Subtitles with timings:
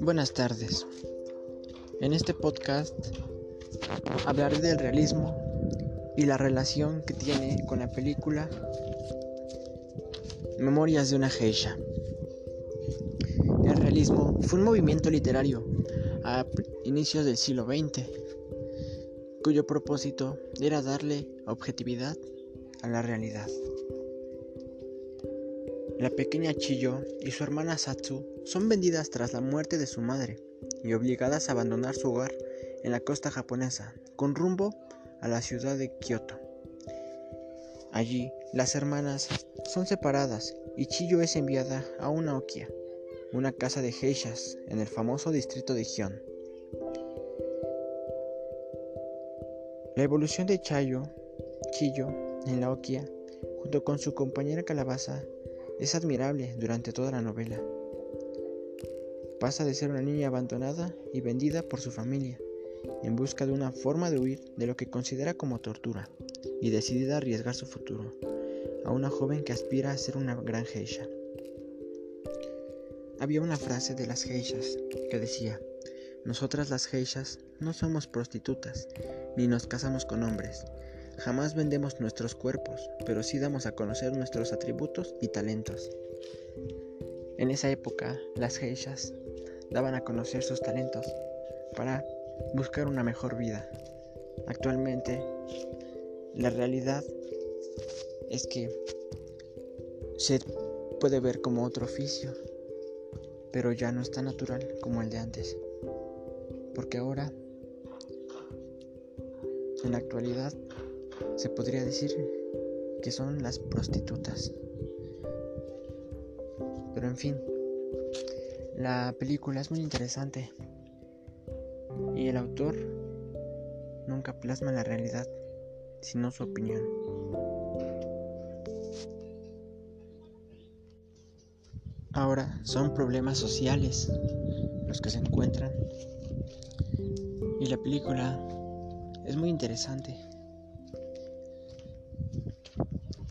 [0.00, 0.86] Buenas tardes.
[2.00, 2.94] En este podcast
[4.26, 5.36] hablaré del realismo
[6.16, 8.48] y la relación que tiene con la película
[10.58, 11.76] Memorias de una geisha.
[13.64, 15.64] El realismo fue un movimiento literario
[16.24, 16.46] a
[16.84, 18.08] inicios del siglo XX
[19.42, 22.16] cuyo propósito era darle objetividad
[22.82, 23.46] a la realidad.
[25.98, 30.38] La pequeña Chiyo y su hermana Satsu son vendidas tras la muerte de su madre
[30.82, 32.32] y obligadas a abandonar su hogar
[32.82, 34.74] en la costa japonesa con rumbo
[35.20, 36.40] a la ciudad de Kioto.
[37.92, 39.28] Allí, las hermanas
[39.66, 42.68] son separadas y Chiyo es enviada a una Okia,
[43.32, 46.22] una casa de geishas en el famoso distrito de Gion.
[49.96, 51.02] La evolución de Chayo,
[51.72, 53.04] Chiyo en la Okia,
[53.58, 55.24] junto con su compañera Calabaza,
[55.78, 57.60] es admirable durante toda la novela.
[59.38, 62.38] Pasa de ser una niña abandonada y vendida por su familia,
[63.02, 66.10] en busca de una forma de huir de lo que considera como tortura,
[66.60, 68.14] y decidida a arriesgar su futuro,
[68.84, 71.08] a una joven que aspira a ser una gran geisha.
[73.18, 74.76] Había una frase de las geishas
[75.10, 75.60] que decía,
[76.24, 78.88] nosotras las geishas no somos prostitutas,
[79.36, 80.64] ni nos casamos con hombres,
[81.20, 85.90] Jamás vendemos nuestros cuerpos, pero sí damos a conocer nuestros atributos y talentos.
[87.36, 89.12] En esa época, las geishas
[89.70, 91.06] daban a conocer sus talentos
[91.76, 92.02] para
[92.54, 93.68] buscar una mejor vida.
[94.46, 95.22] Actualmente,
[96.34, 97.04] la realidad
[98.30, 98.70] es que
[100.16, 100.38] se
[101.00, 102.32] puede ver como otro oficio,
[103.52, 105.54] pero ya no es tan natural como el de antes.
[106.74, 107.30] Porque ahora,
[109.84, 110.54] en la actualidad,
[111.36, 112.10] se podría decir
[113.02, 114.52] que son las prostitutas.
[116.94, 117.36] Pero en fin,
[118.76, 120.52] la película es muy interesante
[122.14, 122.74] y el autor
[124.06, 125.26] nunca plasma la realidad,
[126.00, 126.82] sino su opinión.
[132.12, 134.10] Ahora son problemas sociales
[134.86, 135.72] los que se encuentran
[137.60, 138.38] y la película
[139.26, 140.29] es muy interesante.